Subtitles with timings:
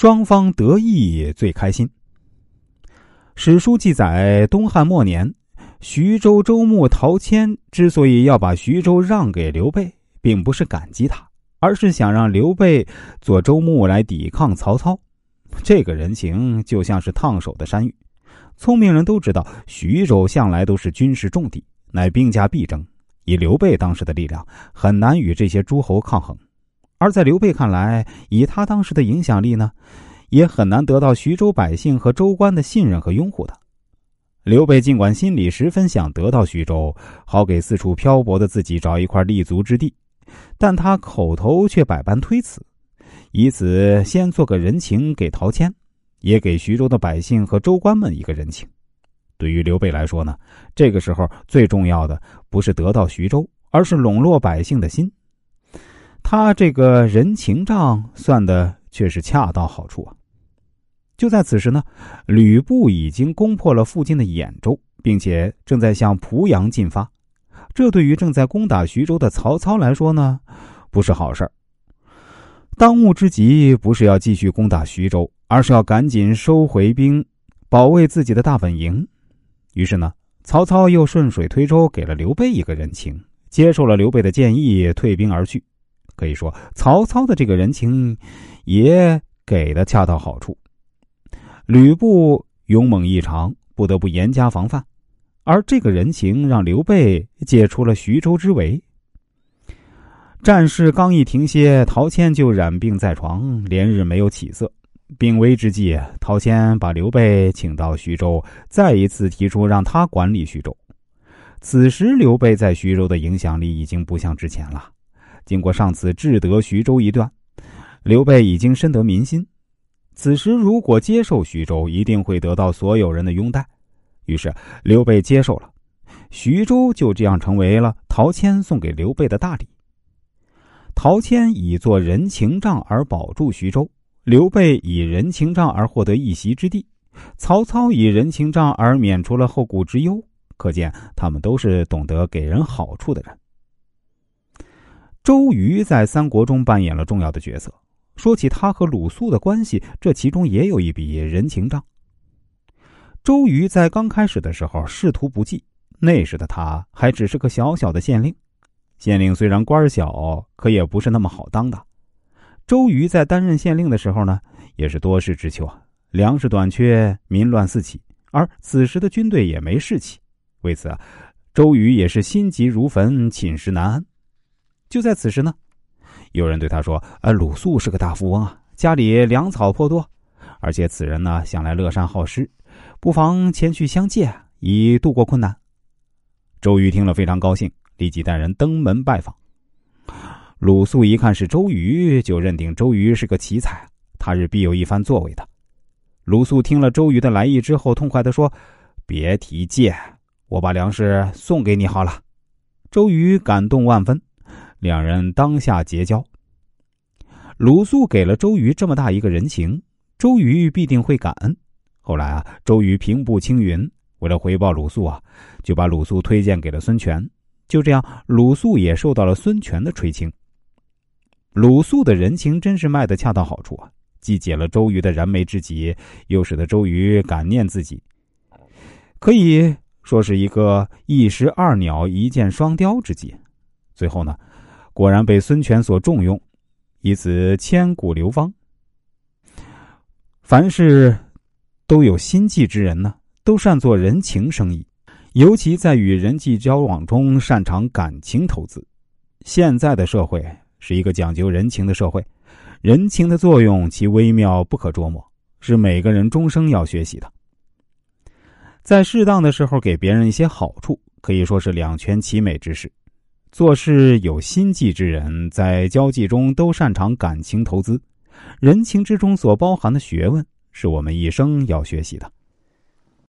[0.00, 1.86] 双方得意最开心。
[3.34, 5.30] 史书记载，东汉末年，
[5.82, 9.92] 徐州州牧陶谦之所以要把徐州让给刘备，
[10.22, 11.28] 并不是感激他，
[11.58, 12.88] 而是想让刘备
[13.20, 14.98] 做州牧来抵抗曹操。
[15.62, 17.94] 这个人情就像是烫手的山芋。
[18.56, 22.82] 聪明人都知道，徐州向来都是军事重地，乃兵家必争。
[23.26, 26.34] 以刘备当时的力量，很难与这些诸侯抗衡。
[27.00, 29.72] 而在刘备看来，以他当时的影响力呢？
[30.28, 33.58] 也很难得到徐州百姓和州官的信任和拥护的。
[34.44, 36.94] 刘备尽管心里十分想得到徐州，
[37.24, 39.92] 好给四处漂泊的自己找一块立足之地，
[40.58, 42.62] 但他口头却百般推辞，
[43.32, 45.72] 以此先做个人情给陶谦，
[46.20, 48.68] 也给徐州的百姓和州官们一个人情。
[49.38, 50.36] 对于刘备来说呢，
[50.74, 55.10] 这个时候最重要的不是得到徐州，而是笼络百姓的心。
[56.22, 60.14] 他这个人情账算的却是恰到好处啊。
[61.16, 61.82] 就在此时呢，
[62.26, 67.10] 吕布已经攻破了附近的兖州，并且正在向濮阳进发。
[67.74, 70.40] 这对于正在攻打徐州的曹操来说呢，
[70.90, 71.52] 不是好事儿
[72.76, 77.22] 当务之急不是要继续攻打徐州，而是要赶紧收回兵，
[77.68, 79.06] 保卫自己的大本营。
[79.74, 80.12] 于是呢，
[80.42, 85.62] 曹操又顺水推舟给了刘备一个人情，接受了刘备的建议，退兵而去。
[86.20, 88.14] 可以说，曹操的这个人情
[88.66, 90.54] 也给的恰到好处。
[91.64, 94.84] 吕布勇猛异常，不得不严加防范，
[95.44, 98.78] 而这个人情让刘备解除了徐州之围。
[100.42, 104.70] 战事刚一停歇，陶谦就染病在床，连日没有起色。
[105.18, 110.76] 病危之际，陶谦把刘备请到徐州，再一次提出让他管理徐州。
[111.60, 114.90] 此时，刘备在徐州的影响力已经不像之前了。
[115.44, 117.30] 经过上次智得徐州一段，
[118.02, 119.46] 刘备已经深得民心。
[120.14, 123.66] 此时，如果接受徐州，一定会得到所有人的拥戴。
[124.26, 124.52] 于是，
[124.84, 125.70] 刘备接受了
[126.30, 129.66] 徐州，就这样成为了陶谦送给刘备的大礼。
[130.94, 133.90] 陶谦以做人情账而保住徐州，
[134.24, 136.86] 刘备以人情账而获得一席之地，
[137.38, 140.22] 曹操以人情账而免除了后顾之忧。
[140.58, 143.34] 可见，他们都是懂得给人好处的人。
[145.30, 147.72] 周瑜在三国中扮演了重要的角色。
[148.16, 151.80] 说起他和鲁肃的关系，这其中也有一笔人情账。
[153.22, 155.62] 周瑜在刚开始的时候仕途不济，
[156.00, 158.34] 那时的他还只是个小小的县令。
[158.98, 161.80] 县令虽然官小，可也不是那么好当的。
[162.66, 164.40] 周瑜在担任县令的时候呢，
[164.74, 165.80] 也是多事之秋啊，
[166.10, 168.00] 粮食短缺，民乱四起，
[168.32, 170.18] 而此时的军队也没士气。
[170.62, 171.00] 为此啊，
[171.54, 174.04] 周瑜也是心急如焚，寝食难安。
[174.90, 175.54] 就在此时呢。
[176.32, 180.04] 有人对他说：“呃，鲁肃是个大富翁啊，家里粮草颇多，
[180.60, 182.48] 而且此人呢向来乐善好施，
[183.00, 185.56] 不妨前去相借，以度过困难。”
[186.60, 189.34] 周瑜听了非常高兴，立即带人登门拜访。
[190.58, 193.86] 鲁肃一看是周瑜，就认定周瑜是个奇才，
[194.18, 195.48] 他日必有一番作为的。
[196.24, 198.52] 鲁肃听了周瑜的来意之后，痛快地说
[199.06, 199.94] ：“别提借，
[200.48, 202.20] 我把粮食送给你好了。”
[202.90, 204.20] 周瑜感动万分。
[204.80, 206.24] 两人当下结交。
[207.58, 209.80] 鲁肃给了周瑜这么大一个人情，
[210.18, 211.54] 周瑜必定会感恩。
[212.00, 213.88] 后来啊，周瑜平步青云，
[214.20, 215.22] 为了回报鲁肃啊，
[215.62, 217.22] 就把鲁肃推荐给了孙权。
[217.68, 220.32] 就这样，鲁肃也受到了孙权的垂青。
[221.52, 223.90] 鲁肃的人情真是卖的恰到好处啊，
[224.22, 225.94] 既解了周瑜的燃眉之急，
[226.28, 228.02] 又使得周瑜感念自己，
[229.18, 233.36] 可以说是一个一石二鸟、一箭双雕之计。
[233.94, 234.34] 最后呢？
[235.00, 236.38] 果然被孙权所重用，
[237.00, 238.52] 以此千古流芳。
[240.42, 241.16] 凡是
[241.86, 244.86] 都有心计之人呢，都善做人情生意，
[245.32, 248.86] 尤其在与人际交往中擅长感情投资。
[249.46, 250.44] 现在的社会
[250.80, 252.22] 是一个讲究人情的社会，
[252.82, 255.26] 人情的作用其微妙不可捉摸，
[255.60, 257.32] 是每个人终生要学习的。
[258.82, 262.92] 在适当的时候给别人一些好处，可以说是两全其美之事。
[263.52, 268.00] 做事有心计之人，在交际中都擅长感情投资，
[268.60, 272.30] 人情之中所包含的学问，是我们一生要学习的。